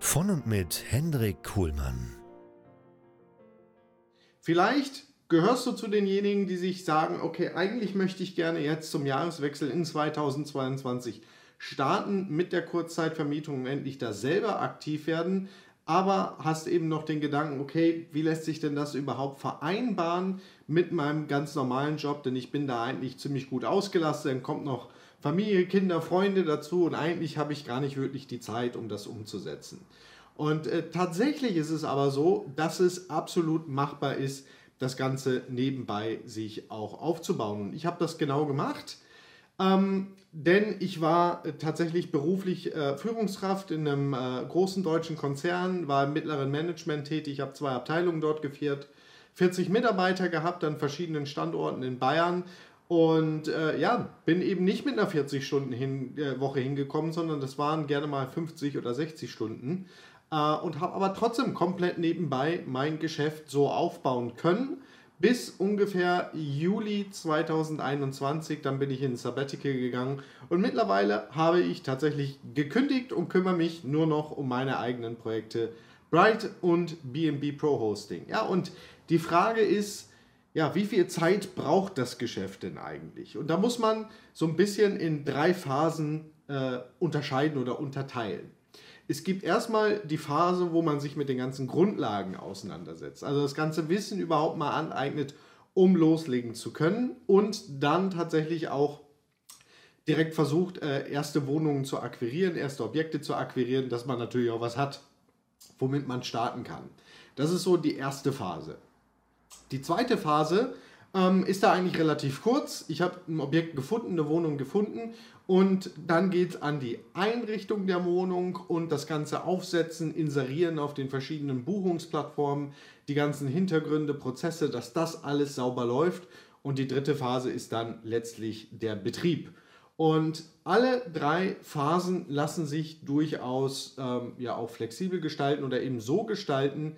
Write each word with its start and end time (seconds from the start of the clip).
Von 0.00 0.30
und 0.30 0.46
mit 0.46 0.84
Hendrik 0.88 1.42
Kuhlmann. 1.42 2.16
Vielleicht 4.40 5.04
gehörst 5.28 5.66
du 5.66 5.72
zu 5.72 5.88
denjenigen, 5.88 6.46
die 6.46 6.56
sich 6.56 6.84
sagen, 6.84 7.20
okay, 7.20 7.50
eigentlich 7.54 7.94
möchte 7.94 8.22
ich 8.22 8.36
gerne 8.36 8.60
jetzt 8.60 8.90
zum 8.90 9.04
Jahreswechsel 9.04 9.70
in 9.70 9.84
2022 9.84 11.20
starten 11.58 12.28
mit 12.30 12.52
der 12.52 12.64
Kurzzeitvermietung 12.64 13.62
und 13.62 13.66
endlich 13.66 13.98
da 13.98 14.12
selber 14.12 14.62
aktiv 14.62 15.08
werden, 15.08 15.48
aber 15.84 16.38
hast 16.38 16.68
eben 16.68 16.88
noch 16.88 17.04
den 17.04 17.20
Gedanken, 17.20 17.60
okay, 17.60 18.08
wie 18.12 18.22
lässt 18.22 18.44
sich 18.44 18.60
denn 18.60 18.76
das 18.76 18.94
überhaupt 18.94 19.40
vereinbaren 19.40 20.40
mit 20.66 20.92
meinem 20.92 21.26
ganz 21.26 21.54
normalen 21.54 21.96
Job, 21.96 22.22
denn 22.22 22.36
ich 22.36 22.52
bin 22.52 22.66
da 22.66 22.84
eigentlich 22.84 23.18
ziemlich 23.18 23.50
gut 23.50 23.64
ausgelastet, 23.64 24.32
dann 24.32 24.42
kommt 24.42 24.64
noch 24.64 24.90
Familie, 25.20 25.66
Kinder, 25.66 26.00
Freunde 26.00 26.44
dazu 26.44 26.84
und 26.84 26.94
eigentlich 26.94 27.38
habe 27.38 27.52
ich 27.52 27.66
gar 27.66 27.80
nicht 27.80 27.96
wirklich 27.96 28.26
die 28.26 28.40
Zeit, 28.40 28.76
um 28.76 28.88
das 28.88 29.06
umzusetzen. 29.06 29.80
Und 30.36 30.68
äh, 30.68 30.90
tatsächlich 30.90 31.56
ist 31.56 31.70
es 31.70 31.82
aber 31.82 32.10
so, 32.10 32.52
dass 32.54 32.78
es 32.78 33.10
absolut 33.10 33.68
machbar 33.68 34.14
ist, 34.14 34.46
das 34.78 34.96
Ganze 34.96 35.42
nebenbei 35.48 36.20
sich 36.24 36.70
auch 36.70 37.00
aufzubauen. 37.00 37.62
Und 37.62 37.74
ich 37.74 37.86
habe 37.86 37.96
das 37.98 38.18
genau 38.18 38.46
gemacht, 38.46 38.98
ähm, 39.58 40.14
denn 40.30 40.76
ich 40.78 41.00
war 41.00 41.44
äh, 41.44 41.54
tatsächlich 41.54 42.12
beruflich 42.12 42.74
äh, 42.74 42.96
Führungskraft 42.96 43.72
in 43.72 43.88
einem 43.88 44.14
äh, 44.14 44.44
großen 44.48 44.84
deutschen 44.84 45.16
Konzern, 45.16 45.88
war 45.88 46.04
im 46.04 46.12
mittleren 46.12 46.50
Management 46.50 47.08
tätig, 47.08 47.40
habe 47.40 47.54
zwei 47.54 47.70
Abteilungen 47.70 48.20
dort 48.20 48.42
geführt, 48.42 48.88
40 49.34 49.68
Mitarbeiter 49.68 50.28
gehabt 50.28 50.64
an 50.64 50.78
verschiedenen 50.78 51.26
Standorten 51.26 51.82
in 51.82 51.98
Bayern 51.98 52.44
und 52.88 53.48
äh, 53.48 53.78
ja, 53.78 54.08
bin 54.24 54.40
eben 54.40 54.64
nicht 54.64 54.86
mit 54.86 54.98
einer 54.98 55.10
40-Stunden-Woche 55.10 55.76
hin, 55.76 56.14
äh, 56.16 56.62
hingekommen, 56.62 57.12
sondern 57.12 57.40
das 57.40 57.58
waren 57.58 57.86
gerne 57.86 58.06
mal 58.06 58.26
50 58.26 58.78
oder 58.78 58.94
60 58.94 59.30
Stunden. 59.30 59.86
Äh, 60.30 60.54
und 60.54 60.80
habe 60.80 60.94
aber 60.94 61.12
trotzdem 61.14 61.52
komplett 61.52 61.98
nebenbei 61.98 62.62
mein 62.66 62.98
Geschäft 62.98 63.50
so 63.50 63.68
aufbauen 63.68 64.36
können. 64.36 64.78
Bis 65.20 65.50
ungefähr 65.50 66.30
Juli 66.32 67.10
2021, 67.10 68.62
dann 68.62 68.78
bin 68.78 68.90
ich 68.90 69.02
ins 69.02 69.22
Sabbatical 69.22 69.72
gegangen 69.72 70.22
und 70.48 70.60
mittlerweile 70.60 71.28
habe 71.32 71.60
ich 71.60 71.82
tatsächlich 71.82 72.38
gekündigt 72.54 73.12
und 73.12 73.28
kümmere 73.28 73.56
mich 73.56 73.82
nur 73.82 74.06
noch 74.06 74.30
um 74.30 74.48
meine 74.48 74.78
eigenen 74.78 75.16
Projekte 75.16 75.72
Bright 76.12 76.50
und 76.60 76.96
BNB 77.02 77.58
Pro 77.58 77.80
Hosting. 77.80 78.26
Ja, 78.28 78.42
und 78.42 78.70
die 79.08 79.18
Frage 79.18 79.60
ist, 79.60 80.07
ja, 80.58 80.74
wie 80.74 80.86
viel 80.86 81.06
Zeit 81.06 81.54
braucht 81.54 81.98
das 81.98 82.18
Geschäft 82.18 82.64
denn 82.64 82.78
eigentlich? 82.78 83.38
Und 83.38 83.46
da 83.46 83.56
muss 83.56 83.78
man 83.78 84.06
so 84.32 84.44
ein 84.44 84.56
bisschen 84.56 84.96
in 84.96 85.24
drei 85.24 85.54
Phasen 85.54 86.32
äh, 86.48 86.78
unterscheiden 86.98 87.62
oder 87.62 87.78
unterteilen. 87.78 88.50
Es 89.06 89.22
gibt 89.22 89.44
erstmal 89.44 90.00
die 90.00 90.18
Phase, 90.18 90.72
wo 90.72 90.82
man 90.82 90.98
sich 90.98 91.14
mit 91.14 91.28
den 91.28 91.38
ganzen 91.38 91.68
Grundlagen 91.68 92.34
auseinandersetzt, 92.34 93.22
also 93.22 93.40
das 93.40 93.54
ganze 93.54 93.88
Wissen 93.88 94.18
überhaupt 94.18 94.58
mal 94.58 94.72
aneignet, 94.72 95.36
um 95.74 95.94
loslegen 95.94 96.56
zu 96.56 96.72
können 96.72 97.12
und 97.28 97.62
dann 97.80 98.10
tatsächlich 98.10 98.66
auch 98.66 99.02
direkt 100.08 100.34
versucht, 100.34 100.78
äh, 100.78 101.08
erste 101.08 101.46
Wohnungen 101.46 101.84
zu 101.84 102.00
akquirieren, 102.00 102.56
erste 102.56 102.82
Objekte 102.82 103.20
zu 103.20 103.36
akquirieren, 103.36 103.90
dass 103.90 104.06
man 104.06 104.18
natürlich 104.18 104.50
auch 104.50 104.60
was 104.60 104.76
hat, 104.76 105.02
womit 105.78 106.08
man 106.08 106.24
starten 106.24 106.64
kann. 106.64 106.90
Das 107.36 107.52
ist 107.52 107.62
so 107.62 107.76
die 107.76 107.94
erste 107.94 108.32
Phase. 108.32 108.78
Die 109.70 109.82
zweite 109.82 110.16
Phase 110.16 110.74
ähm, 111.14 111.44
ist 111.44 111.62
da 111.62 111.72
eigentlich 111.72 111.98
relativ 111.98 112.42
kurz. 112.42 112.84
Ich 112.88 113.00
habe 113.00 113.16
ein 113.28 113.40
Objekt 113.40 113.76
gefunden, 113.76 114.12
eine 114.12 114.28
Wohnung 114.28 114.58
gefunden 114.58 115.14
und 115.46 115.90
dann 116.06 116.30
geht 116.30 116.50
es 116.50 116.62
an 116.62 116.78
die 116.78 116.98
Einrichtung 117.14 117.86
der 117.86 118.04
Wohnung 118.04 118.56
und 118.68 118.92
das 118.92 119.06
ganze 119.06 119.44
Aufsetzen, 119.44 120.14
Inserieren 120.14 120.78
auf 120.78 120.92
den 120.92 121.08
verschiedenen 121.08 121.64
Buchungsplattformen, 121.64 122.74
die 123.08 123.14
ganzen 123.14 123.48
Hintergründe, 123.48 124.12
Prozesse, 124.12 124.68
dass 124.68 124.92
das 124.92 125.24
alles 125.24 125.54
sauber 125.54 125.86
läuft. 125.86 126.28
Und 126.62 126.78
die 126.78 126.86
dritte 126.86 127.14
Phase 127.14 127.50
ist 127.50 127.72
dann 127.72 128.00
letztlich 128.02 128.68
der 128.72 128.94
Betrieb. 128.94 129.54
Und 129.96 130.44
alle 130.64 131.00
drei 131.12 131.56
Phasen 131.62 132.26
lassen 132.28 132.66
sich 132.66 133.04
durchaus 133.06 133.96
ähm, 133.98 134.34
ja 134.36 134.54
auch 134.54 134.68
flexibel 134.68 135.20
gestalten 135.20 135.64
oder 135.64 135.80
eben 135.80 136.00
so 136.00 136.24
gestalten, 136.24 136.96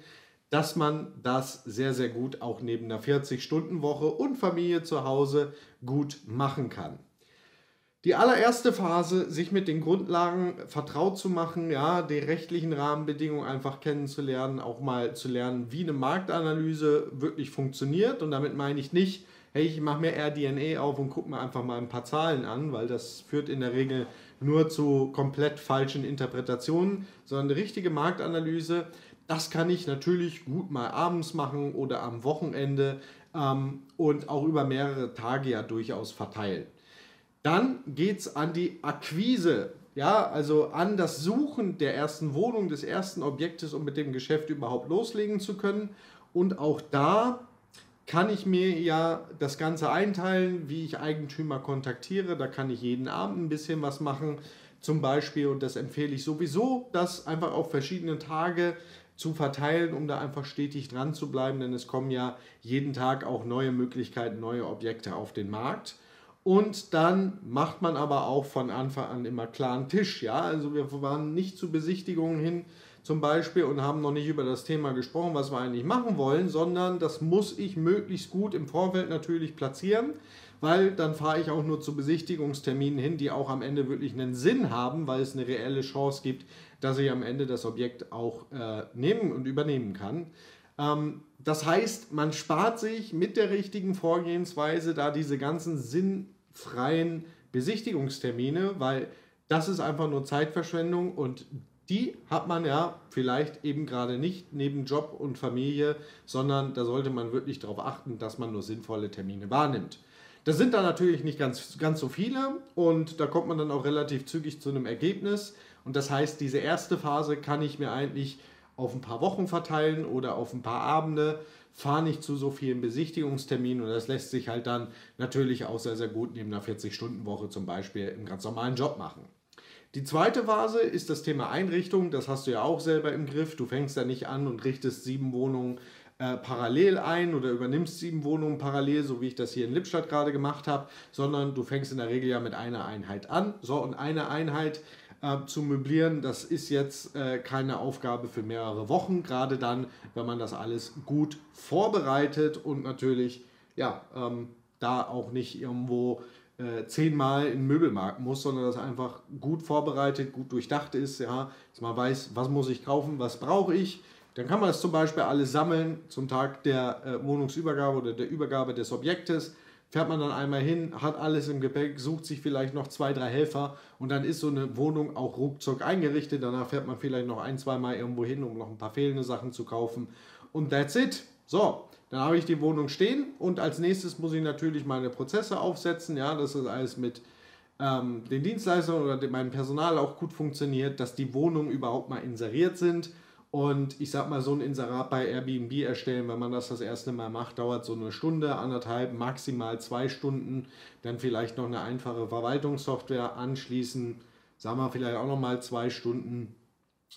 dass 0.51 0.77
man 0.77 1.13
das 1.23 1.65
sehr, 1.65 1.95
sehr 1.95 2.09
gut 2.09 2.43
auch 2.43 2.61
neben 2.61 2.85
einer 2.87 3.01
40-Stunden-Woche 3.01 4.07
und 4.07 4.37
Familie 4.37 4.83
zu 4.83 5.05
Hause 5.05 5.55
gut 5.85 6.19
machen 6.27 6.69
kann. 6.69 6.99
Die 8.05 8.15
allererste 8.15 8.73
Phase, 8.73 9.31
sich 9.31 9.53
mit 9.53 9.69
den 9.69 9.83
Grundlagen 9.83 10.55
vertraut 10.69 11.19
zu 11.19 11.29
machen, 11.29 11.71
ja, 11.71 12.01
die 12.01 12.19
rechtlichen 12.19 12.73
Rahmenbedingungen 12.73 13.47
einfach 13.47 13.81
kennenzulernen, 13.81 14.59
auch 14.59 14.81
mal 14.81 15.15
zu 15.15 15.29
lernen, 15.29 15.67
wie 15.71 15.83
eine 15.83 15.93
Marktanalyse 15.93 17.09
wirklich 17.13 17.51
funktioniert. 17.51 18.23
Und 18.23 18.31
damit 18.31 18.57
meine 18.57 18.81
ich 18.81 18.95
nicht, 18.95 19.27
hey, 19.53 19.67
ich 19.67 19.83
mache 19.83 20.01
mir 20.01 20.17
RDNA 20.17 20.81
auf 20.81 20.99
und 20.99 21.11
gucke 21.11 21.29
mir 21.29 21.41
einfach 21.41 21.63
mal 21.63 21.77
ein 21.77 21.91
paar 21.91 22.07
Zahlen 22.07 22.47
an, 22.47 22.73
weil 22.73 22.87
das 22.87 23.21
führt 23.21 23.51
in 23.51 23.61
der 23.61 23.75
Regel 23.75 24.07
nur 24.41 24.71
zu 24.71 25.13
komplett 25.13 25.61
falschen 25.61 26.03
Interpretationen, 26.03 27.07
sondern 27.27 27.51
eine 27.51 27.57
richtige 27.61 27.91
Marktanalyse 27.91 28.87
das 29.31 29.49
kann 29.49 29.71
ich 29.71 29.87
natürlich 29.87 30.45
gut 30.45 30.73
mal 30.73 30.89
abends 30.89 31.35
machen 31.35 31.73
oder 31.77 32.03
am 32.03 32.25
Wochenende 32.25 33.01
ähm, 33.33 33.85
und 33.97 34.29
auch 34.29 34.43
über 34.43 34.65
mehrere 34.65 35.15
Tage 35.15 35.51
ja 35.51 35.63
durchaus 35.63 36.11
verteilen. 36.11 36.67
Dann 37.45 37.79
geht 37.87 38.19
es 38.19 38.35
an 38.35 38.53
die 38.53 38.81
Akquise, 38.83 39.73
ja, 39.95 40.29
also 40.29 40.71
an 40.71 40.97
das 40.97 41.23
Suchen 41.23 41.79
der 41.79 41.95
ersten 41.95 42.35
Wohnung, 42.35 42.69
des 42.69 42.83
ersten 42.83 43.23
Objektes, 43.23 43.73
um 43.73 43.85
mit 43.85 43.97
dem 43.97 44.13
Geschäft 44.13 44.51
überhaupt 44.51 44.89
loslegen 44.89 45.39
zu 45.39 45.57
können. 45.57 45.91
Und 46.33 46.59
auch 46.59 46.81
da 46.81 47.47
kann 48.09 48.31
ich 48.31 48.47
mir 48.47 48.81
ja 48.81 49.29
das 49.39 49.59
Ganze 49.59 49.93
einteilen, 49.93 50.69
wie 50.69 50.85
ich 50.85 50.99
Eigentümer 50.99 51.61
kontaktiere. 51.61 52.37
Da 52.37 52.49
kann 52.49 52.69
ich 52.69 52.83
jeden 52.83 53.07
Abend 53.07 53.39
ein 53.39 53.49
bisschen 53.49 53.81
was 53.81 54.01
machen, 54.01 54.41
zum 54.81 55.03
Beispiel, 55.03 55.47
und 55.47 55.63
das 55.63 55.77
empfehle 55.77 56.15
ich 56.15 56.25
sowieso, 56.25 56.89
das 56.93 57.27
einfach 57.27 57.53
auf 57.53 57.71
verschiedene 57.71 58.19
Tage 58.19 58.77
zu 59.21 59.35
verteilen, 59.35 59.93
um 59.93 60.09
da 60.09 60.19
einfach 60.19 60.47
stetig 60.47 60.89
dran 60.89 61.13
zu 61.13 61.31
bleiben, 61.31 61.61
denn 61.61 61.75
es 61.75 61.87
kommen 61.87 62.11
ja 62.11 62.39
jeden 62.63 62.95
Tag 62.95 63.23
auch 63.23 63.45
neue 63.45 63.71
Möglichkeiten, 63.71 64.41
neue 64.41 64.67
Objekte 64.67 65.15
auf 65.15 65.35
den 65.35 65.51
Markt. 65.51 65.97
Und 66.43 66.95
dann 66.95 67.37
macht 67.47 67.83
man 67.83 67.99
aber 67.99 68.27
auch 68.27 68.47
von 68.47 68.71
Anfang 68.71 69.11
an 69.11 69.27
immer 69.27 69.47
klaren 69.47 69.91
Tisch. 69.91 70.23
Ja, 70.23 70.41
also 70.41 70.75
wir 70.75 70.91
waren 71.03 71.35
nicht 71.35 71.59
zu 71.59 71.71
Besichtigungen 71.71 72.41
hin 72.41 72.65
zum 73.03 73.21
Beispiel 73.21 73.65
und 73.65 73.83
haben 73.83 74.01
noch 74.01 74.13
nicht 74.13 74.27
über 74.27 74.43
das 74.43 74.65
Thema 74.65 74.93
gesprochen, 74.93 75.35
was 75.35 75.53
wir 75.53 75.59
eigentlich 75.59 75.85
machen 75.85 76.17
wollen, 76.17 76.49
sondern 76.49 76.99
das 76.99 77.21
muss 77.21 77.59
ich 77.59 77.77
möglichst 77.77 78.31
gut 78.31 78.55
im 78.55 78.69
Vorfeld 78.69 79.11
natürlich 79.11 79.55
platzieren, 79.55 80.15
weil 80.61 80.93
dann 80.93 81.15
fahre 81.15 81.41
ich 81.41 81.51
auch 81.51 81.65
nur 81.65 81.81
zu 81.81 81.97
Besichtigungsterminen 81.97 82.99
hin, 82.99 83.17
die 83.17 83.31
auch 83.31 83.49
am 83.49 83.63
Ende 83.63 83.89
wirklich 83.89 84.13
einen 84.13 84.35
Sinn 84.35 84.71
haben, 84.71 85.07
weil 85.07 85.21
es 85.21 85.35
eine 85.35 85.47
reelle 85.47 85.81
Chance 85.81 86.23
gibt, 86.23 86.47
dass 86.81 86.99
ich 86.99 87.11
am 87.11 87.23
Ende 87.23 87.47
das 87.47 87.65
Objekt 87.65 88.13
auch 88.13 88.51
äh, 88.53 88.85
nehmen 88.95 89.33
und 89.33 89.47
übernehmen 89.47 89.93
kann. 89.93 90.27
Ähm, 90.79 91.23
das 91.39 91.65
heißt, 91.65 92.13
man 92.13 92.33
spart 92.33 92.79
sich 92.79 93.13
mit 93.13 93.37
der 93.37 93.51
richtigen 93.51 93.95
Vorgehensweise 93.95 94.95
da 94.95 95.11
diese 95.11 95.39
ganzen 95.39 95.79
sinnfreien 95.79 97.25
Besichtigungstermine, 97.53 98.75
weil 98.79 99.09
das 99.49 99.69
ist 99.69 99.81
einfach 99.81 100.09
nur 100.09 100.25
Zeitverschwendung 100.25 101.15
und 101.15 101.47
die 101.89 102.17
hat 102.31 102.47
man 102.47 102.65
ja 102.65 103.01
vielleicht 103.11 103.65
eben 103.65 103.85
gerade 103.85 104.17
nicht 104.17 104.53
neben 104.53 104.85
Job 104.85 105.17
und 105.19 105.39
Familie, 105.39 105.97
sondern 106.25 106.73
da 106.73 106.85
sollte 106.85 107.11
man 107.11 107.33
wirklich 107.33 107.59
darauf 107.59 107.81
achten, 107.81 108.19
dass 108.19 108.39
man 108.39 108.53
nur 108.53 108.63
sinnvolle 108.63 109.11
Termine 109.11 109.51
wahrnimmt. 109.51 109.99
Das 110.45 110.57
sind 110.57 110.73
dann 110.73 110.85
natürlich 110.85 111.23
nicht 111.23 111.39
ganz, 111.39 111.77
ganz 111.79 112.01
so 112.01 112.09
viele 112.09 112.61
und 112.75 113.21
da 113.21 113.27
kommt 113.27 113.49
man 113.49 113.59
dann 113.59 113.71
auch 113.71 113.85
relativ 113.85 114.25
zügig 114.27 114.61
zu 114.61 114.71
einem 114.71 114.87
Ergebnis. 114.87 115.55
Und 115.85 115.97
das 115.97 116.11
heißt, 116.11 116.41
diese 116.41 116.59
erste 116.59 116.97
Phase 116.97 117.37
kann 117.37 117.63
ich 117.63 117.79
mir 117.79 117.93
eigentlich 117.93 118.39
auf 118.77 118.95
ein 118.95 119.03
paar 119.03 119.21
Wochen 119.21 119.47
verteilen 119.47 120.07
oder 120.07 120.37
auf 120.37 120.55
ein 120.55 120.63
paar 120.63 120.81
Abende. 120.81 121.41
Fahre 121.73 122.03
nicht 122.03 122.23
zu 122.23 122.37
so 122.37 122.51
vielen 122.51 122.81
Besichtigungsterminen 122.81 123.85
und 123.85 123.91
das 123.91 124.09
lässt 124.09 124.31
sich 124.31 124.49
halt 124.49 124.67
dann 124.67 124.89
natürlich 125.19 125.67
auch 125.67 125.79
sehr, 125.79 125.97
sehr 125.97 126.09
gut 126.09 126.35
neben 126.35 126.53
einer 126.53 126.63
40-Stunden-Woche 126.63 127.49
zum 127.49 127.67
Beispiel 127.67 128.09
im 128.09 128.27
ganz 128.27 128.45
normalen 128.45 128.75
Job 128.75 128.99
machen. 128.99 129.23
Die 129.95 130.05
zweite 130.05 130.45
Phase 130.45 130.81
ist 130.81 131.11
das 131.11 131.23
Thema 131.23 131.51
Einrichtung. 131.51 132.11
Das 132.11 132.29
hast 132.29 132.47
du 132.47 132.53
ja 132.53 132.63
auch 132.63 132.79
selber 132.79 133.13
im 133.13 133.27
Griff. 133.27 133.57
Du 133.57 133.67
fängst 133.67 133.97
da 133.97 134.05
nicht 134.05 134.29
an 134.29 134.47
und 134.47 134.65
richtest 134.65 135.03
sieben 135.05 135.33
Wohnungen 135.33 135.81
äh, 136.21 136.37
parallel 136.37 136.99
ein 136.99 137.35
oder 137.35 137.51
übernimmst 137.51 137.99
sieben 137.99 138.25
Wohnungen 138.25 138.59
parallel, 138.59 139.05
so 139.05 139.23
wie 139.23 139.29
ich 139.29 139.35
das 139.37 139.55
hier 139.55 139.67
in 139.67 139.73
Lippstadt 139.73 140.11
gerade 140.11 140.33
gemacht 140.33 140.69
habe, 140.69 140.87
sondern 141.13 141.55
du 141.55 141.63
fängst 141.63 141.93
in 141.93 141.99
der 141.99 142.11
Regel 142.11 142.29
ja 142.29 142.41
mit 142.41 142.53
einer 142.53 142.85
Einheit 142.85 143.31
an. 143.31 143.55
So, 143.63 143.83
und 143.83 143.95
eine 143.95 144.29
Einheit 144.29 144.83
äh, 145.23 145.39
zu 145.47 145.63
möblieren, 145.63 146.21
das 146.21 146.45
ist 146.45 146.69
jetzt 146.69 147.17
äh, 147.17 147.39
keine 147.39 147.79
Aufgabe 147.79 148.29
für 148.29 148.43
mehrere 148.43 148.91
Wochen, 148.91 149.23
gerade 149.23 149.57
dann, 149.57 149.87
wenn 150.15 150.27
man 150.27 150.39
das 150.39 150.53
alles 150.53 150.93
gut 151.07 151.39
vorbereitet 151.55 152.59
und 152.59 152.85
natürlich 152.85 153.43
ja, 153.75 154.03
ähm, 154.15 154.49
da 154.79 155.03
auch 155.03 155.33
nicht 155.33 155.59
irgendwo 155.59 156.21
äh, 156.59 156.85
zehnmal 156.87 157.47
in 157.47 157.61
den 157.61 157.67
Möbelmarkt 157.67 158.21
muss, 158.21 158.43
sondern 158.43 158.65
das 158.67 158.77
einfach 158.77 159.21
gut 159.41 159.63
vorbereitet, 159.63 160.35
gut 160.35 160.53
durchdacht 160.53 160.95
ist, 160.95 161.19
ja, 161.19 161.51
dass 161.73 161.81
man 161.81 161.97
weiß, 161.97 162.33
was 162.35 162.51
muss 162.51 162.69
ich 162.69 162.85
kaufen, 162.85 163.19
was 163.19 163.41
brauche 163.41 163.75
ich. 163.75 164.03
Dann 164.41 164.49
kann 164.49 164.61
man 164.61 164.71
das 164.71 164.81
zum 164.81 164.91
Beispiel 164.91 165.23
alles 165.23 165.53
sammeln 165.53 166.01
zum 166.09 166.27
Tag 166.27 166.63
der 166.63 167.03
äh, 167.05 167.23
Wohnungsübergabe 167.23 167.99
oder 167.99 168.15
der 168.15 168.31
Übergabe 168.31 168.73
des 168.73 168.91
Objektes. 168.91 169.55
Fährt 169.91 170.09
man 170.09 170.19
dann 170.19 170.33
einmal 170.33 170.63
hin, 170.63 170.95
hat 171.03 171.19
alles 171.19 171.49
im 171.49 171.61
Gepäck, 171.61 172.01
sucht 172.01 172.25
sich 172.25 172.41
vielleicht 172.41 172.73
noch 172.73 172.89
zwei, 172.89 173.13
drei 173.13 173.29
Helfer 173.29 173.77
und 173.99 174.09
dann 174.09 174.25
ist 174.25 174.41
so 174.41 174.49
eine 174.49 174.79
Wohnung 174.79 175.15
auch 175.15 175.37
ruckzuck 175.37 175.83
eingerichtet. 175.83 176.43
Danach 176.43 176.69
fährt 176.69 176.87
man 176.87 176.97
vielleicht 176.97 177.27
noch 177.27 177.39
ein, 177.39 177.59
zwei 177.59 177.77
Mal 177.77 177.97
irgendwo 177.97 178.25
hin, 178.25 178.43
um 178.43 178.57
noch 178.57 178.71
ein 178.71 178.79
paar 178.79 178.95
fehlende 178.95 179.25
Sachen 179.25 179.53
zu 179.53 179.65
kaufen. 179.65 180.09
Und 180.53 180.71
that's 180.71 180.97
it. 180.97 181.23
So, 181.45 181.85
dann 182.09 182.21
habe 182.21 182.39
ich 182.39 182.47
die 182.47 182.63
Wohnung 182.63 182.89
stehen 182.89 183.35
und 183.39 183.61
als 183.61 183.79
nächstes 183.79 184.19
muss 184.19 184.33
ich 184.33 184.43
natürlich 184.43 184.87
meine 184.87 185.11
Prozesse 185.11 185.61
aufsetzen. 185.61 186.17
Ja, 186.17 186.35
das 186.35 186.57
alles 186.57 186.97
mit 186.97 187.21
ähm, 187.79 188.23
den 188.31 188.43
Dienstleistern 188.43 189.03
oder 189.03 189.29
meinem 189.29 189.51
Personal 189.51 189.99
auch 189.99 190.17
gut 190.17 190.33
funktioniert, 190.33 190.99
dass 190.99 191.15
die 191.15 191.35
Wohnungen 191.35 191.71
überhaupt 191.71 192.09
mal 192.09 192.23
inseriert 192.25 192.79
sind. 192.79 193.11
Und 193.51 194.01
ich 194.01 194.13
sag 194.13 194.31
mal, 194.31 194.41
so 194.43 194.53
ein 194.53 194.61
Inserat 194.61 195.11
bei 195.11 195.27
Airbnb 195.27 195.73
erstellen, 195.73 196.29
wenn 196.29 196.39
man 196.39 196.53
das 196.53 196.69
das 196.69 196.81
erste 196.81 197.11
Mal 197.11 197.31
macht, 197.31 197.59
dauert 197.59 197.85
so 197.85 197.95
eine 197.95 198.13
Stunde, 198.13 198.55
anderthalb, 198.55 199.13
maximal 199.13 199.81
zwei 199.81 200.09
Stunden. 200.09 200.69
Dann 201.03 201.19
vielleicht 201.19 201.57
noch 201.57 201.67
eine 201.67 201.81
einfache 201.81 202.29
Verwaltungssoftware 202.29 203.37
anschließen, 203.37 204.21
sagen 204.57 204.79
wir 204.79 204.91
vielleicht 204.93 205.17
auch 205.17 205.27
noch 205.27 205.39
mal 205.39 205.61
zwei 205.63 205.91
Stunden. 205.91 206.55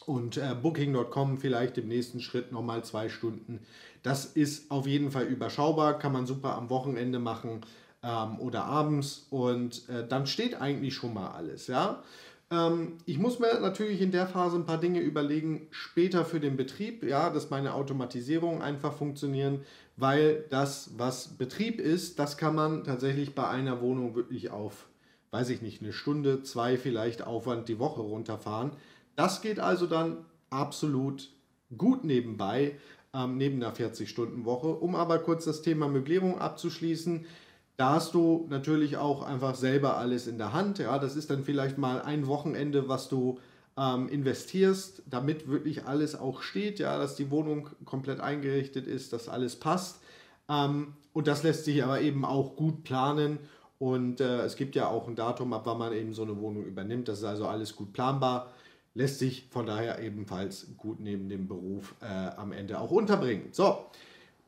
Und 0.07 0.37
äh, 0.37 0.55
Booking.com 0.59 1.37
vielleicht 1.37 1.77
im 1.77 1.87
nächsten 1.87 2.19
Schritt 2.19 2.51
noch 2.51 2.63
mal 2.63 2.83
zwei 2.83 3.09
Stunden. 3.09 3.59
Das 4.01 4.25
ist 4.25 4.71
auf 4.71 4.87
jeden 4.87 5.11
Fall 5.11 5.25
überschaubar, 5.25 5.99
kann 5.99 6.13
man 6.13 6.25
super 6.25 6.55
am 6.55 6.71
Wochenende 6.71 7.19
machen 7.19 7.61
ähm, 8.01 8.39
oder 8.39 8.65
abends 8.65 9.27
und 9.29 9.87
äh, 9.89 10.07
dann 10.07 10.25
steht 10.25 10.59
eigentlich 10.59 10.95
schon 10.95 11.13
mal 11.13 11.29
alles. 11.31 11.67
Ja? 11.67 12.03
Ähm, 12.53 12.99
ich 13.05 13.17
muss 13.17 13.39
mir 13.39 13.59
natürlich 13.59 13.99
in 14.01 14.11
der 14.11 14.27
Phase 14.27 14.57
ein 14.57 14.65
paar 14.65 14.79
Dinge 14.79 14.99
überlegen, 14.99 15.67
später 15.71 16.23
für 16.23 16.39
den 16.39 16.55
Betrieb, 16.55 17.03
ja, 17.03 17.31
dass 17.31 17.49
meine 17.49 17.73
Automatisierung 17.73 18.61
einfach 18.61 18.93
funktionieren, 18.93 19.61
weil 19.97 20.45
das, 20.49 20.91
was 20.97 21.29
Betrieb 21.29 21.79
ist, 21.81 22.19
das 22.19 22.37
kann 22.37 22.55
man 22.55 22.83
tatsächlich 22.83 23.33
bei 23.33 23.47
einer 23.47 23.81
Wohnung 23.81 24.15
wirklich 24.15 24.51
auf, 24.51 24.87
weiß 25.31 25.49
ich 25.49 25.61
nicht, 25.63 25.81
eine 25.81 25.93
Stunde, 25.93 26.43
zwei 26.43 26.77
vielleicht 26.77 27.25
Aufwand 27.25 27.67
die 27.69 27.79
Woche 27.79 28.01
runterfahren. 28.01 28.71
Das 29.15 29.41
geht 29.41 29.59
also 29.59 29.87
dann 29.87 30.17
absolut 30.51 31.31
gut 31.75 32.03
nebenbei 32.03 32.77
ähm, 33.15 33.37
neben 33.37 33.59
der 33.59 33.73
40-Stunden-Woche. 33.73 34.67
Um 34.67 34.95
aber 34.95 35.19
kurz 35.19 35.45
das 35.45 35.63
Thema 35.63 35.87
Möblierung 35.87 36.39
abzuschließen, 36.39 37.25
da 37.77 37.93
hast 37.93 38.13
du 38.13 38.45
natürlich 38.49 38.97
auch 38.97 39.23
einfach 39.23 39.55
selber 39.55 39.97
alles 39.97 40.27
in 40.27 40.37
der 40.37 40.53
Hand. 40.53 40.79
Ja, 40.79 40.99
das 40.99 41.15
ist 41.15 41.29
dann 41.29 41.43
vielleicht 41.43 41.77
mal 41.77 42.01
ein 42.01 42.27
Wochenende, 42.27 42.87
was 42.87 43.09
du 43.09 43.39
ähm, 43.77 44.07
investierst, 44.09 45.03
damit 45.07 45.47
wirklich 45.47 45.85
alles 45.85 46.15
auch 46.15 46.41
steht, 46.41 46.79
ja, 46.79 46.97
dass 46.97 47.15
die 47.15 47.31
Wohnung 47.31 47.69
komplett 47.85 48.19
eingerichtet 48.19 48.85
ist, 48.85 49.13
dass 49.13 49.29
alles 49.29 49.55
passt. 49.55 50.01
Ähm, 50.49 50.93
und 51.13 51.27
das 51.27 51.43
lässt 51.43 51.65
sich 51.65 51.83
aber 51.83 52.01
eben 52.01 52.25
auch 52.25 52.55
gut 52.55 52.83
planen. 52.83 53.39
Und 53.79 54.21
äh, 54.21 54.41
es 54.41 54.55
gibt 54.55 54.75
ja 54.75 54.87
auch 54.87 55.07
ein 55.07 55.15
Datum, 55.15 55.51
ab 55.53 55.63
wann 55.65 55.79
man 55.79 55.93
eben 55.93 56.13
so 56.13 56.23
eine 56.23 56.39
Wohnung 56.39 56.65
übernimmt. 56.65 57.07
Das 57.07 57.19
ist 57.19 57.25
also 57.25 57.47
alles 57.47 57.75
gut 57.75 57.91
planbar 57.91 58.53
lässt 58.93 59.19
sich 59.19 59.47
von 59.49 59.65
daher 59.65 59.99
ebenfalls 59.99 60.67
gut 60.77 60.99
neben 60.99 61.29
dem 61.29 61.47
Beruf 61.47 61.95
äh, 62.01 62.05
am 62.05 62.51
Ende 62.51 62.79
auch 62.79 62.91
unterbringen. 62.91 63.49
So, 63.51 63.85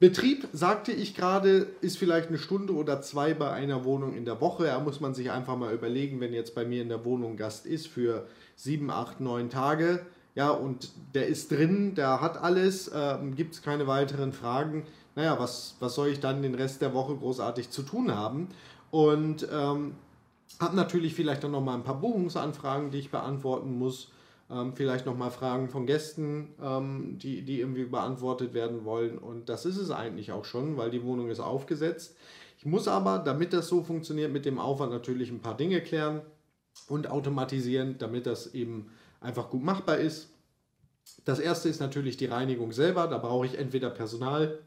Betrieb, 0.06 0.48
sagte 0.54 0.92
ich 0.92 1.16
gerade, 1.16 1.66
ist 1.82 1.98
vielleicht 1.98 2.28
eine 2.28 2.38
Stunde 2.38 2.76
oder 2.76 3.02
zwei 3.02 3.34
bei 3.34 3.50
einer 3.50 3.86
Wohnung 3.86 4.14
in 4.14 4.24
der 4.24 4.40
Woche. 4.40 4.66
Da 4.66 4.80
muss 4.80 5.00
man 5.00 5.16
sich 5.16 5.32
einfach 5.32 5.58
mal 5.58 5.74
überlegen, 5.74 6.20
wenn 6.20 6.32
jetzt 6.32 6.54
bei 6.54 6.64
mir 6.64 6.84
in 6.84 6.90
der 6.90 7.04
Wohnung 7.06 7.38
Gast 7.38 7.66
ist 7.66 7.88
für 7.88 8.28
sieben, 8.56 8.92
acht, 8.92 9.20
neun 9.20 9.50
Tage, 9.50 10.06
ja, 10.36 10.52
und 10.52 10.92
der 11.16 11.26
ist 11.26 11.50
drin, 11.50 11.96
der 11.96 12.22
hat 12.22 12.38
alles, 12.38 12.88
äh, 12.90 13.18
gibt 13.36 13.56
es 13.56 13.64
keine 13.64 13.88
weiteren 13.88 14.32
Fragen. 14.32 14.86
Naja, 15.16 15.40
was, 15.40 15.76
was 15.80 15.96
soll 15.96 16.10
ich 16.10 16.20
dann 16.20 16.44
den 16.44 16.54
Rest 16.54 16.84
der 16.84 16.94
Woche 16.94 17.16
großartig 17.16 17.72
zu 17.72 17.82
tun 17.82 18.14
haben? 18.14 18.50
Und 18.92 19.48
ähm, 19.52 19.96
habe 20.60 20.76
natürlich 20.76 21.16
vielleicht 21.16 21.44
dann 21.44 21.52
noch 21.52 21.64
mal 21.64 21.74
ein 21.74 21.84
paar 21.84 22.00
Buchungsanfragen, 22.00 22.92
die 22.92 23.00
ich 23.00 23.10
beantworten 23.10 23.80
muss 23.80 24.12
ähm, 24.50 24.74
vielleicht 24.76 25.06
nochmal 25.06 25.32
Fragen 25.32 25.70
von 25.70 25.86
Gästen, 25.86 26.54
ähm, 26.62 27.18
die, 27.18 27.42
die 27.44 27.60
irgendwie 27.60 27.86
beantwortet 27.86 28.54
werden 28.54 28.86
wollen. 28.86 29.18
Und 29.18 29.50
das 29.50 29.66
ist 29.66 29.78
es 29.78 29.92
eigentlich 29.92 30.32
auch 30.32 30.46
schon, 30.46 30.78
weil 30.78 30.92
die 30.92 31.04
Wohnung 31.04 31.30
ist 31.30 31.40
aufgesetzt. 31.40 32.16
Ich 32.58 32.66
muss 32.66 32.88
aber, 32.88 33.20
damit 33.20 33.54
das 33.54 33.68
so 33.68 33.84
funktioniert, 33.84 34.32
mit 34.32 34.46
dem 34.46 34.60
Aufwand 34.60 34.92
natürlich 34.92 35.30
ein 35.30 35.42
paar 35.42 35.58
Dinge 35.58 35.82
klären 35.82 36.22
und 36.88 37.08
automatisieren, 37.08 37.98
damit 37.98 38.26
das 38.26 38.54
eben 38.54 38.92
einfach 39.20 39.50
gut 39.50 39.64
machbar 39.64 39.98
ist. 39.98 40.30
Das 41.24 41.40
erste 41.40 41.70
ist 41.70 41.80
natürlich 41.80 42.18
die 42.18 42.26
Reinigung 42.26 42.72
selber. 42.72 43.08
Da 43.08 43.18
brauche 43.18 43.46
ich 43.46 43.58
entweder 43.58 43.90
Personal 43.90 44.60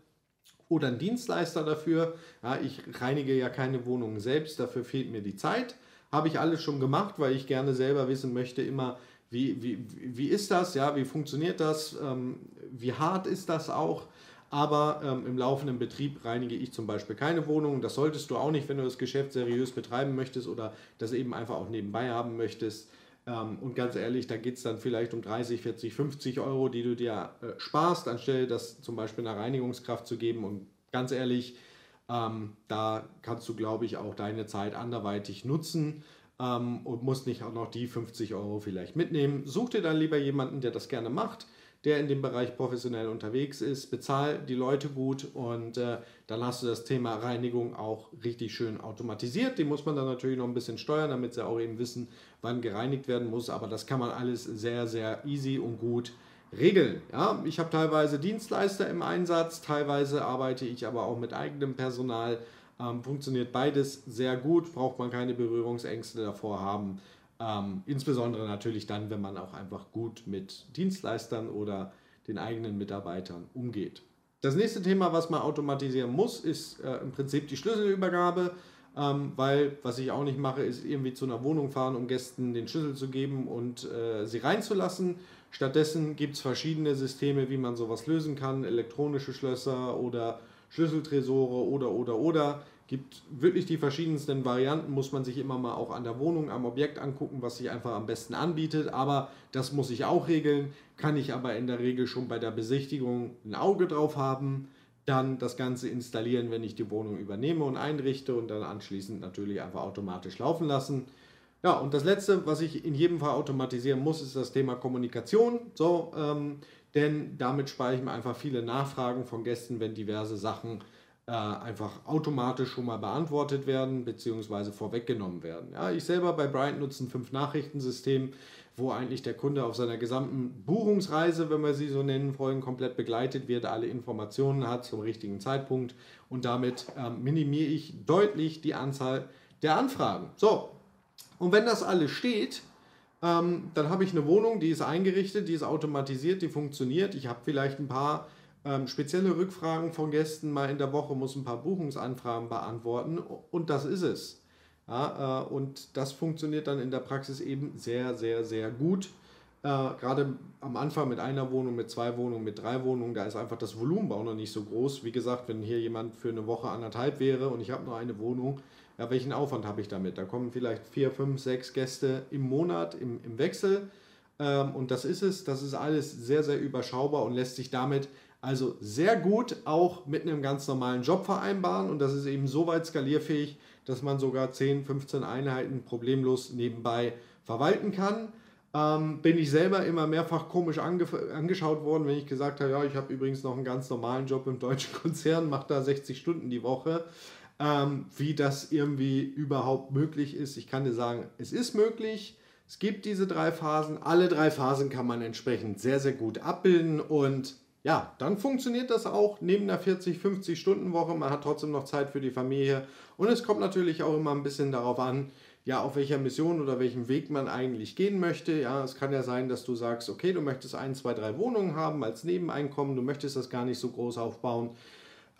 oder 0.69 0.89
einen 0.89 0.99
Dienstleister 0.99 1.65
dafür. 1.65 2.15
Ja, 2.43 2.59
ich 2.61 2.83
reinige 3.01 3.35
ja 3.35 3.49
keine 3.49 3.87
Wohnungen 3.87 4.21
selbst, 4.21 4.61
dafür 4.61 4.85
fehlt 4.85 5.11
mir 5.11 5.23
die 5.23 5.37
Zeit. 5.37 5.77
Habe 6.11 6.29
ich 6.29 6.39
alles 6.39 6.63
schon 6.63 6.81
gemacht, 6.81 7.15
weil 7.19 7.35
ich 7.35 7.47
gerne 7.47 7.75
selber 7.75 8.09
wissen 8.09 8.33
möchte, 8.33 8.63
immer 8.63 8.99
wie, 9.31 9.63
wie, 9.63 9.85
wie 10.17 10.29
ist 10.29 10.51
das, 10.51 10.75
ja, 10.75 10.97
wie 10.97 11.05
funktioniert 11.05 11.61
das, 11.61 11.97
ähm, 12.03 12.37
wie 12.71 12.93
hart 12.93 13.27
ist 13.27 13.49
das 13.49 13.71
auch. 13.71 14.07
Aber 14.51 15.03
ähm, 15.05 15.27
im 15.27 15.37
laufenden 15.37 15.79
Betrieb 15.79 16.25
reinige 16.25 16.55
ich 16.55 16.73
zum 16.73 16.87
Beispiel 16.87 17.15
keine 17.15 17.47
Wohnung. 17.47 17.83
Das 17.83 17.95
solltest 17.95 18.31
du 18.31 18.37
auch 18.39 18.51
nicht, 18.51 18.67
wenn 18.69 18.79
du 18.79 18.85
das 18.85 18.97
Geschäft 18.97 19.33
seriös 19.33 19.73
betreiben 19.73 20.15
möchtest 20.15 20.49
oder 20.49 20.73
das 20.97 21.13
eben 21.13 21.35
einfach 21.35 21.57
auch 21.57 21.69
nebenbei 21.69 22.09
haben 22.09 22.39
möchtest. 22.39 22.89
Ähm, 23.27 23.59
und 23.61 23.75
ganz 23.77 23.95
ehrlich, 23.95 24.27
da 24.27 24.39
geht 24.39 24.57
es 24.57 24.63
dann 24.63 24.79
vielleicht 24.79 25.13
um 25.13 25.21
30, 25.21 25.61
40, 25.61 25.93
50 25.93 26.41
Euro, 26.41 26.71
die 26.71 26.83
du 26.83 26.97
dir 26.97 27.31
äh, 27.43 27.61
sparst, 27.61 28.09
anstelle 28.09 28.47
das 28.47 28.81
zum 28.81 28.97
Beispiel 28.97 29.27
einer 29.27 29.39
Reinigungskraft 29.39 30.07
zu 30.07 30.17
geben. 30.17 30.45
Und 30.45 30.67
ganz 30.93 31.13
ehrlich, 31.13 31.57
ähm, 32.09 32.55
da 32.69 33.07
kannst 33.21 33.47
du, 33.51 33.55
glaube 33.55 33.85
ich, 33.85 33.99
auch 33.99 34.15
deine 34.15 34.47
Zeit 34.47 34.75
anderweitig 34.75 35.45
nutzen 35.45 36.05
ähm, 36.41 36.87
und 36.87 37.03
musst 37.03 37.27
nicht 37.27 37.43
auch 37.43 37.53
noch 37.53 37.71
die 37.71 37.87
50 37.87 38.35
Euro 38.35 38.61
vielleicht 38.61 38.97
mitnehmen. 38.97 39.43
Such 39.47 39.71
dir 39.71 39.83
dann 39.83 39.97
lieber 39.97 40.17
jemanden, 40.17 40.61
der 40.61 40.71
das 40.71 40.89
gerne 40.89 41.11
macht, 41.11 41.47
der 41.85 42.01
in 42.01 42.09
dem 42.09 42.23
Bereich 42.23 42.57
professionell 42.57 43.09
unterwegs 43.09 43.61
ist, 43.61 43.91
bezahl 43.91 44.39
die 44.41 44.55
Leute 44.55 44.89
gut 44.89 45.29
und 45.35 45.79
äh, 45.79 45.99
dann 46.27 46.45
hast 46.45 46.63
du 46.63 46.67
das 46.67 46.85
Thema 46.85 47.15
Reinigung 47.17 47.77
auch 47.77 48.11
richtig 48.25 48.53
schön 48.53 48.81
automatisiert. 48.81 49.59
Die 49.59 49.65
muss 49.65 49.87
man 49.87 49.95
dann 49.95 50.07
natürlich 50.07 50.39
noch 50.39 50.47
ein 50.47 50.55
bisschen 50.55 50.79
steuern, 50.79 51.11
damit 51.11 51.35
sie 51.35 51.45
auch 51.45 51.61
eben 51.61 51.79
wissen, 51.79 52.09
wann 52.43 52.63
gereinigt 52.63 53.07
werden 53.07 53.31
muss, 53.31 53.49
aber 53.49 53.69
das 53.69 53.87
kann 53.87 54.01
man 54.01 54.11
alles 54.11 54.45
sehr, 54.45 54.87
sehr 54.87 55.25
easy 55.25 55.59
und 55.59 55.79
gut 55.79 56.13
regeln. 56.57 57.03
Ja, 57.13 57.43
ich 57.45 57.59
habe 57.59 57.71
teilweise 57.71 58.19
Dienstleister 58.19 58.89
im 58.89 59.03
Einsatz, 59.03 59.61
teilweise 59.61 60.25
arbeite 60.25 60.65
ich 60.65 60.87
aber 60.87 61.05
auch 61.05 61.19
mit 61.19 61.33
eigenem 61.33 61.75
Personal 61.75 62.39
ähm, 62.81 63.03
funktioniert 63.03 63.53
beides 63.53 64.05
sehr 64.07 64.37
gut, 64.37 64.73
braucht 64.73 64.99
man 64.99 65.11
keine 65.11 65.35
Berührungsängste 65.35 66.23
davor 66.23 66.61
haben. 66.61 67.01
Ähm, 67.41 67.83
insbesondere 67.87 68.47
natürlich 68.47 68.87
dann, 68.87 69.11
wenn 69.11 69.21
man 69.21 69.37
auch 69.37 69.55
einfach 69.55 69.93
gut 69.93 70.23
mit 70.27 70.67
Dienstleistern 70.77 71.49
oder 71.49 71.93
den 72.27 72.39
eigenen 72.39 72.77
Mitarbeitern 72.79 73.47
umgeht. 73.55 74.03
Das 74.41 74.55
nächste 74.55 74.83
Thema, 74.83 75.13
was 75.13 75.31
man 75.31 75.41
automatisieren 75.41 76.13
muss, 76.13 76.41
ist 76.41 76.81
äh, 76.81 76.99
im 76.99 77.13
Prinzip 77.13 77.49
die 77.49 77.57
Schlüsselübergabe, 77.57 78.53
ähm, 78.97 79.33
weil 79.37 79.79
was 79.83 79.99
ich 79.99 80.11
auch 80.11 80.25
nicht 80.25 80.39
mache, 80.39 80.63
ist 80.63 80.85
irgendwie 80.85 81.15
zu 81.15 81.25
einer 81.25 81.43
Wohnung 81.43 81.71
fahren, 81.71 81.97
um 81.97 82.07
Gästen 82.07 82.55
den 82.55 82.69
Schlüssel 82.69 82.95
zu 82.95 83.09
geben 83.09 83.49
und 83.49 83.91
äh, 83.91 84.27
sie 84.27 84.39
reinzulassen, 84.39 85.17
Stattdessen 85.51 86.17
gibt 86.17 86.35
es 86.35 86.41
verschiedene 86.41 86.95
Systeme, 86.95 87.49
wie 87.49 87.57
man 87.57 87.75
sowas 87.77 88.07
lösen 88.07 88.37
kann, 88.37 88.65
elektronische 88.65 89.33
Schlösser 89.33 89.99
oder 89.99 90.41
Schlüsseltresore 90.69 91.69
oder 91.69 91.91
oder 91.91 92.17
oder. 92.17 92.63
Gibt 92.87 93.23
wirklich 93.31 93.67
die 93.67 93.77
verschiedensten 93.77 94.47
Varianten, 94.47 94.91
muss 94.91 95.13
man 95.13 95.23
sich 95.23 95.37
immer 95.37 95.59
mal 95.59 95.75
auch 95.75 95.91
an 95.91 96.05
der 96.05 96.19
Wohnung, 96.19 96.51
am 96.51 96.65
Objekt 96.65 96.99
angucken, 96.99 97.43
was 97.43 97.59
sich 97.59 97.69
einfach 97.71 97.93
am 97.93 98.07
besten 98.07 98.33
anbietet. 98.33 98.89
Aber 98.89 99.31
das 99.53 99.73
muss 99.73 99.91
ich 99.91 100.07
auch 100.07 100.27
regeln, 100.27 100.73
kann 100.97 101.17
ich 101.17 101.35
aber 101.35 101.55
in 101.57 101.67
der 101.67 101.81
Regel 101.81 102.07
schon 102.07 102.29
bei 102.29 102.39
der 102.39 102.51
Besichtigung 102.51 103.33
ein 103.45 103.55
Auge 103.55 103.87
drauf 103.87 104.17
haben 104.17 104.69
dann 105.09 105.39
das 105.39 105.57
Ganze 105.57 105.89
installieren, 105.89 106.51
wenn 106.51 106.63
ich 106.63 106.75
die 106.75 106.91
Wohnung 106.91 107.17
übernehme 107.17 107.65
und 107.65 107.79
einrichte 107.79 108.35
und 108.35 108.49
dann 108.49 108.63
anschließend 108.63 109.23
natürlich 109.23 109.63
einfach 109.63 109.81
automatisch 109.81 110.39
laufen 110.39 110.67
lassen. 110.67 111.07
Ja, 111.63 111.79
und 111.79 111.95
das 111.95 112.05
letzte, 112.05 112.47
was 112.47 112.61
ich 112.61 112.85
in 112.85 112.95
jedem 112.95 113.19
Fall 113.19 113.31
automatisieren 113.31 114.01
muss, 114.01 114.21
ist 114.21 114.37
das 114.37 114.53
Thema 114.53 114.75
Kommunikation. 114.75 115.61
So, 115.75 116.13
ähm, 116.17 116.59
denn 116.99 117.39
damit 117.39 117.71
spare 117.71 117.95
ich 117.95 118.03
mir 118.03 118.11
einfach 118.11 118.35
viele 118.35 118.63
Nachfragen 118.63 119.25
von 119.25 119.45
Gästen, 119.45 119.79
wenn 119.79 119.95
diverse 119.95 120.37
Sachen 120.37 120.81
äh, 121.27 121.31
einfach 121.31 122.05
automatisch 122.07 122.73
schon 122.73 122.87
mal 122.87 122.97
beantwortet 122.97 123.69
werden 123.69 124.05
bzw. 124.05 124.73
vorweggenommen 124.73 125.45
werden. 125.45 125.71
Ja, 125.73 125.93
ich 125.93 126.03
selber 126.03 126.33
bei 126.33 126.49
Bryant 126.49 126.81
nutze 126.81 127.05
ein 127.05 127.09
Fünf-Nachrichten-System, 127.09 128.33
wo 128.77 128.91
eigentlich 128.91 129.23
der 129.23 129.35
Kunde 129.35 129.65
auf 129.65 129.77
seiner 129.77 129.97
gesamten 129.97 130.65
Buchungsreise, 130.67 131.51
wenn 131.51 131.61
wir 131.61 131.75
sie 131.75 131.89
so 131.89 132.03
nennen 132.03 132.37
wollen, 132.37 132.61
komplett 132.61 132.97
begleitet 132.97 133.47
wird, 133.47 133.65
alle 133.65 133.87
Informationen 133.87 134.67
hat 134.67 134.85
zum 134.85 135.01
richtigen 135.01 135.39
Zeitpunkt 135.39 135.95
und 136.29 136.45
damit 136.45 136.87
ähm, 136.97 137.23
minimiere 137.23 137.71
ich 137.71 137.95
deutlich 138.07 138.61
die 138.61 138.75
Anzahl 138.75 139.29
der 139.63 139.77
Anfragen. 139.77 140.31
So, 140.35 140.71
und 141.39 141.53
wenn 141.53 141.65
das 141.65 141.85
alles 141.85 142.11
steht, 142.11 142.63
ähm, 143.23 143.71
dann 143.75 143.89
habe 143.89 144.05
ich 144.05 144.13
eine 144.13 144.27
Wohnung, 144.27 144.61
die 144.61 144.71
ist 144.71 144.83
eingerichtet, 144.83 145.49
die 145.49 145.55
ist 145.55 145.63
automatisiert, 145.63 146.43
die 146.43 146.49
funktioniert. 146.49 147.15
Ich 147.15 147.27
habe 147.27 147.41
vielleicht 147.43 147.79
ein 147.79 147.89
paar 147.89 148.29
ähm, 148.65 148.87
spezielle 148.87 149.37
Rückfragen 149.37 149.93
von 149.93 150.11
Gästen 150.11 150.51
mal 150.51 150.71
in 150.71 150.79
der 150.79 150.93
Woche, 150.93 151.15
muss 151.15 151.37
ein 151.37 151.45
paar 151.45 151.63
Buchungsanfragen 151.63 152.49
beantworten 152.49 153.19
und 153.19 153.71
das 153.71 153.85
ist 153.85 154.03
es. 154.03 154.43
Ja, 154.87 155.43
äh, 155.43 155.53
und 155.53 155.97
das 155.97 156.13
funktioniert 156.13 156.67
dann 156.67 156.79
in 156.79 156.91
der 156.91 157.01
Praxis 157.01 157.41
eben 157.41 157.77
sehr, 157.77 158.15
sehr, 158.15 158.45
sehr 158.45 158.71
gut. 158.71 159.09
Äh, 159.63 159.69
Gerade 159.69 160.37
am 160.61 160.77
Anfang 160.77 161.09
mit 161.09 161.19
einer 161.19 161.51
Wohnung, 161.51 161.75
mit 161.75 161.91
zwei 161.91 162.17
Wohnungen, 162.17 162.45
mit 162.45 162.63
drei 162.63 162.85
Wohnungen, 162.85 163.15
da 163.15 163.25
ist 163.25 163.37
einfach 163.37 163.59
das 163.59 163.79
Volumenbau 163.79 164.23
noch 164.23 164.35
nicht 164.35 164.53
so 164.53 164.63
groß. 164.63 165.05
Wie 165.05 165.13
gesagt, 165.13 165.49
wenn 165.49 165.63
hier 165.63 165.81
jemand 165.81 166.17
für 166.17 166.29
eine 166.29 166.47
Woche 166.47 166.69
anderthalb 166.69 167.21
wäre 167.21 167.49
und 167.49 167.61
ich 167.61 167.71
habe 167.71 167.85
nur 167.85 167.97
eine 167.97 168.19
Wohnung, 168.19 168.61
ja, 168.99 169.09
welchen 169.11 169.33
Aufwand 169.33 169.65
habe 169.65 169.81
ich 169.81 169.89
damit? 169.89 170.19
Da 170.19 170.25
kommen 170.25 170.51
vielleicht 170.51 170.87
vier, 170.89 171.11
fünf, 171.11 171.41
sechs 171.41 171.73
Gäste 171.73 172.27
im 172.31 172.43
Monat 172.43 172.95
im, 172.95 173.21
im 173.25 173.39
Wechsel. 173.39 173.89
Ähm, 174.39 174.75
und 174.75 174.91
das 174.91 175.05
ist 175.05 175.23
es. 175.23 175.45
Das 175.45 175.63
ist 175.63 175.75
alles 175.75 176.13
sehr, 176.13 176.43
sehr 176.43 176.61
überschaubar 176.61 177.25
und 177.25 177.33
lässt 177.35 177.57
sich 177.57 177.71
damit 177.71 178.09
also 178.41 178.77
sehr 178.81 179.17
gut 179.17 179.57
auch 179.65 180.07
mit 180.07 180.23
einem 180.23 180.43
ganz 180.43 180.69
normalen 180.69 181.03
Job 181.03 181.27
vereinbaren. 181.27 181.91
Und 181.91 181.99
das 181.99 182.13
ist 182.13 182.27
eben 182.27 182.47
so 182.47 182.67
weit 182.67 182.87
skalierfähig, 182.87 183.59
dass 183.85 184.03
man 184.03 184.19
sogar 184.19 184.53
10, 184.53 184.85
15 184.85 185.25
Einheiten 185.25 185.83
problemlos 185.85 186.53
nebenbei 186.53 187.15
verwalten 187.45 187.93
kann. 187.93 188.33
Ähm, 188.75 189.23
bin 189.23 189.39
ich 189.39 189.51
selber 189.51 189.87
immer 189.87 190.07
mehrfach 190.07 190.49
komisch 190.49 190.79
ange 190.79 191.07
angeschaut 191.35 191.83
worden, 191.85 192.07
wenn 192.07 192.19
ich 192.19 192.27
gesagt 192.27 192.61
habe, 192.61 192.71
ja, 192.71 192.85
ich 192.85 192.95
habe 192.95 193.13
übrigens 193.13 193.43
noch 193.43 193.55
einen 193.55 193.65
ganz 193.65 193.89
normalen 193.89 194.27
Job 194.27 194.47
im 194.47 194.59
deutschen 194.59 194.93
Konzern, 195.03 195.49
mache 195.49 195.67
da 195.69 195.83
60 195.83 196.19
Stunden 196.19 196.51
die 196.51 196.63
Woche. 196.63 197.05
Ähm, 197.61 198.07
wie 198.17 198.35
das 198.35 198.71
irgendwie 198.71 199.21
überhaupt 199.21 199.91
möglich 199.91 200.37
ist. 200.37 200.57
Ich 200.57 200.69
kann 200.69 200.85
dir 200.85 200.93
sagen, 200.93 201.27
es 201.39 201.53
ist 201.53 201.75
möglich. 201.75 202.39
Es 202.69 202.79
gibt 202.79 203.05
diese 203.05 203.27
drei 203.27 203.51
Phasen. 203.51 204.01
Alle 204.01 204.29
drei 204.29 204.51
Phasen 204.51 204.91
kann 204.91 205.07
man 205.07 205.23
entsprechend 205.23 205.81
sehr, 205.81 205.99
sehr 205.99 206.13
gut 206.13 206.39
abbilden 206.39 207.01
und 207.01 207.57
ja, 207.85 208.13
dann 208.19 208.39
funktioniert 208.39 208.91
das 208.91 209.07
auch 209.07 209.41
neben 209.41 209.67
der 209.67 209.79
40, 209.79 210.19
50 210.19 210.61
Stunden 210.61 210.93
Woche. 210.93 211.15
Man 211.15 211.31
hat 211.31 211.43
trotzdem 211.43 211.71
noch 211.71 211.85
Zeit 211.85 212.11
für 212.11 212.21
die 212.21 212.31
Familie. 212.31 212.87
Und 213.17 213.29
es 213.29 213.43
kommt 213.43 213.61
natürlich 213.61 214.03
auch 214.03 214.17
immer 214.17 214.33
ein 214.33 214.43
bisschen 214.43 214.73
darauf 214.73 214.99
an, 214.99 215.31
ja, 215.65 215.81
auf 215.83 215.97
welcher 215.97 216.19
Mission 216.19 216.61
oder 216.61 216.81
welchem 216.81 217.09
Weg 217.09 217.31
man 217.31 217.49
eigentlich 217.49 217.95
gehen 217.95 218.21
möchte. 218.21 218.53
Ja, 218.53 218.83
es 218.85 218.95
kann 218.95 219.13
ja 219.13 219.23
sein, 219.23 219.49
dass 219.49 219.65
du 219.65 219.75
sagst, 219.75 220.11
okay, 220.11 220.33
du 220.33 220.41
möchtest 220.41 220.75
ein, 220.75 220.95
zwei, 220.95 221.15
drei 221.15 221.39
Wohnungen 221.39 221.77
haben 221.77 222.03
als 222.05 222.25
Nebeneinkommen, 222.25 222.97
du 222.97 223.03
möchtest 223.03 223.37
das 223.37 223.49
gar 223.49 223.65
nicht 223.65 223.79
so 223.79 223.91
groß 223.91 224.19
aufbauen. 224.19 224.71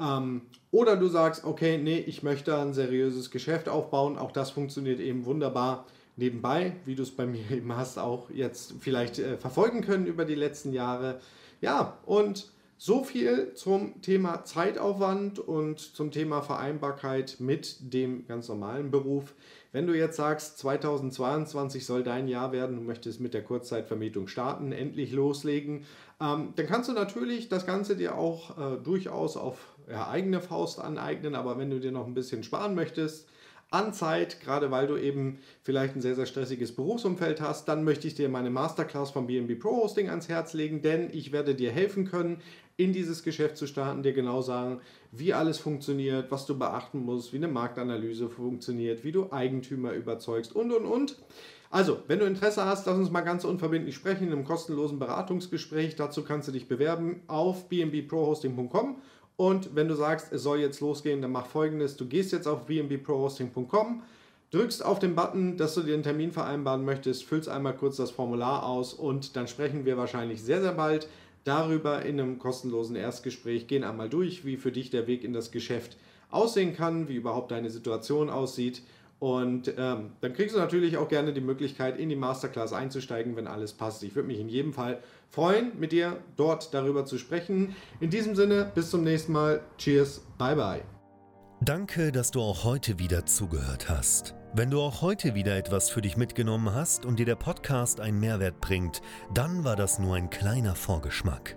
Ähm, 0.01 0.43
oder 0.71 0.97
du 0.97 1.09
sagst, 1.09 1.45
okay, 1.45 1.79
nee, 1.79 1.99
ich 1.99 2.23
möchte 2.23 2.57
ein 2.57 2.75
seriöses 2.75 3.31
Geschäft 3.31 3.69
aufbauen. 3.69 4.19
Auch 4.19 4.33
das 4.33 4.51
funktioniert 4.51 5.01
eben 5.01 5.25
wunderbar 5.25 5.87
nebenbei, 6.17 6.77
wie 6.85 6.95
du 6.95 7.03
es 7.03 7.11
bei 7.11 7.27
mir 7.27 7.43
eben 7.51 7.75
hast, 7.77 7.99
auch 7.99 8.31
jetzt 8.31 8.75
vielleicht 8.81 9.19
äh, 9.19 9.37
verfolgen 9.37 9.81
können 9.81 10.07
über 10.07 10.25
die 10.25 10.35
letzten 10.35 10.73
Jahre. 10.73 11.21
Ja, 11.61 11.99
und 12.05 12.51
so 12.81 13.03
viel 13.03 13.55
zum 13.55 14.01
Thema 14.03 14.45
Zeitaufwand 14.45 15.41
und 15.41 15.81
zum 15.81 16.13
Thema 16.13 16.43
Vereinbarkeit 16.43 17.37
mit 17.41 17.77
dem 17.81 18.25
ganz 18.29 18.49
normalen 18.49 18.93
Beruf. 18.93 19.35
Wenn 19.73 19.89
du 19.89 19.95
jetzt 19.95 20.17
sagst, 20.17 20.59
2022 20.59 21.85
soll 21.85 22.05
dein 22.05 22.29
Jahr 22.29 22.53
werden, 22.53 22.77
du 22.77 22.83
möchtest 22.83 23.21
mit 23.21 23.35
der 23.35 23.43
Kurzzeitvermietung 23.43 24.29
starten, 24.29 24.71
endlich 24.71 25.11
loslegen, 25.11 25.87
ähm, 26.21 26.53
dann 26.55 26.67
kannst 26.67 26.89
du 26.89 26.93
natürlich 26.93 27.49
das 27.49 27.67
Ganze 27.67 27.97
dir 27.97 28.17
auch 28.17 28.57
äh, 28.57 28.77
durchaus 28.79 29.37
auf 29.37 29.77
ja, 29.91 30.09
eigene 30.09 30.41
Faust 30.41 30.81
aneignen, 30.81 31.35
aber 31.35 31.59
wenn 31.59 31.71
du 31.71 31.81
dir 31.81 31.93
noch 31.93 32.07
ein 32.07 32.15
bisschen 32.15 32.43
sparen 32.43 32.75
möchtest, 32.75 33.29
an 33.71 33.93
Zeit, 33.93 34.41
gerade 34.41 34.71
weil 34.71 34.87
du 34.87 34.97
eben 34.97 35.41
vielleicht 35.63 35.95
ein 35.95 36.01
sehr, 36.01 36.15
sehr 36.15 36.25
stressiges 36.25 36.75
Berufsumfeld 36.75 37.41
hast, 37.41 37.69
dann 37.69 37.85
möchte 37.85 38.07
ich 38.07 38.15
dir 38.15 38.29
meine 38.31 38.49
Masterclass 38.49 39.11
vom 39.11 39.27
BNB 39.27 39.61
Pro 39.61 39.83
Hosting 39.83 40.09
ans 40.09 40.29
Herz 40.29 40.55
legen, 40.55 40.81
denn 40.81 41.11
ich 41.13 41.33
werde 41.33 41.55
dir 41.55 41.71
helfen 41.71 42.07
können, 42.07 42.41
in 42.79 42.93
dieses 42.93 43.25
Geschäft 43.25 43.57
zu 43.57 43.67
starten, 43.67 44.03
dir 44.03 44.13
genau 44.13 44.41
sagen, 44.41 44.81
wie 45.11 45.35
alles 45.35 45.59
funktioniert, 45.59 46.31
was 46.31 46.47
du 46.47 46.57
beachten 46.59 47.01
musst, 47.01 47.33
wie 47.33 47.39
eine 47.39 47.49
Marktanalyse 47.49 48.31
funktioniert, 48.31 49.05
wie 49.05 49.13
du 49.13 49.33
Eigentümer 49.33 49.93
überzeugst 49.93 50.55
und, 50.55 50.73
und, 50.73 50.87
und. 50.87 51.17
Also, 51.71 51.99
wenn 52.07 52.21
du 52.21 52.25
Interesse 52.25 52.65
hast, 52.65 52.87
lass 52.87 52.97
uns 52.97 53.11
mal 53.11 53.21
ganz 53.21 53.45
unverbindlich 53.45 53.95
sprechen 53.95 54.29
in 54.29 54.33
einem 54.33 54.45
kostenlosen 54.45 54.99
Beratungsgespräch. 54.99 55.97
Dazu 55.97 56.25
kannst 56.25 56.49
du 56.49 56.53
dich 56.53 56.67
bewerben 56.67 57.21
auf 57.27 57.69
bnbprohosting.com 57.69 58.97
und 59.39 59.77
wenn 59.77 59.87
du 59.87 59.95
sagst, 59.95 60.33
es 60.33 60.43
soll 60.43 60.59
jetzt 60.59 60.81
losgehen, 60.81 61.23
dann 61.23 61.31
mach 61.31 61.47
folgendes. 61.47 61.97
Du 61.97 62.07
gehst 62.07 62.33
jetzt 62.33 62.49
auf 62.49 62.67
bnbprohosting.com, 62.67 64.03
drückst 64.51 64.85
auf 64.85 64.99
den 64.99 65.15
Button, 65.15 65.57
dass 65.57 65.75
du 65.75 65.83
dir 65.83 65.95
einen 65.95 66.03
Termin 66.03 66.33
vereinbaren 66.33 66.85
möchtest, 66.85 67.23
füllst 67.23 67.49
einmal 67.49 67.77
kurz 67.77 67.99
das 67.99 68.11
Formular 68.11 68.67
aus 68.67 68.95
und 68.95 69.37
dann 69.37 69.47
sprechen 69.47 69.85
wir 69.85 69.97
wahrscheinlich 69.97 70.43
sehr, 70.43 70.61
sehr 70.61 70.73
bald 70.73 71.07
darüber 71.45 72.05
in 72.05 72.19
einem 72.19 72.41
kostenlosen 72.41 72.97
Erstgespräch, 72.97 73.69
gehen 73.69 73.85
einmal 73.85 74.09
durch, 74.09 74.45
wie 74.45 74.57
für 74.57 74.73
dich 74.73 74.91
der 74.91 75.07
Weg 75.07 75.23
in 75.23 75.33
das 75.33 75.53
Geschäft 75.53 75.97
aussehen 76.31 76.75
kann, 76.75 77.09
wie 77.09 77.15
überhaupt 77.15 77.53
deine 77.53 77.71
Situation 77.71 78.31
aussieht 78.31 78.83
und 79.19 79.75
ähm, 79.77 80.13
dann 80.21 80.33
kriegst 80.33 80.55
du 80.55 80.61
natürlich 80.61 80.97
auch 80.97 81.09
gerne 81.09 81.33
die 81.33 81.41
Möglichkeit, 81.41 81.99
in 81.99 82.09
die 82.09 82.17
Masterclass 82.17 82.73
einzusteigen, 82.73 83.35
wenn 83.37 83.49
alles 83.49 83.73
passt. 83.73 84.03
Ich 84.05 84.15
würde 84.15 84.29
mich 84.29 84.39
in 84.39 84.49
jedem 84.49 84.73
Fall 84.73 85.03
freuen, 85.29 85.73
mit 85.79 85.91
dir 85.91 86.19
dort 86.37 86.73
darüber 86.73 87.05
zu 87.05 87.19
sprechen. 87.19 87.75
In 88.01 88.11
diesem 88.11 88.37
Sinne, 88.37 88.71
bis 88.75 88.91
zum 88.91 89.03
nächsten 89.03 89.33
Mal. 89.33 89.61
Cheers, 89.77 90.25
bye 90.39 90.55
bye. 90.55 90.83
Danke, 91.61 92.13
dass 92.13 92.31
du 92.31 92.41
auch 92.41 92.63
heute 92.63 93.01
wieder 93.01 93.27
zugehört 93.27 93.89
hast. 93.89 94.37
Wenn 94.55 94.71
du 94.71 94.81
auch 94.81 95.03
heute 95.03 95.35
wieder 95.35 95.57
etwas 95.57 95.91
für 95.91 96.01
dich 96.01 96.17
mitgenommen 96.17 96.73
hast 96.73 97.05
und 97.05 97.19
dir 97.19 97.27
der 97.27 97.35
Podcast 97.35 98.01
einen 98.01 98.21
Mehrwert 98.21 98.61
bringt, 98.61 99.03
dann 99.35 99.65
war 99.65 99.75
das 99.75 99.99
nur 99.99 100.15
ein 100.15 100.31
kleiner 100.31 100.77
Vorgeschmack. 100.77 101.57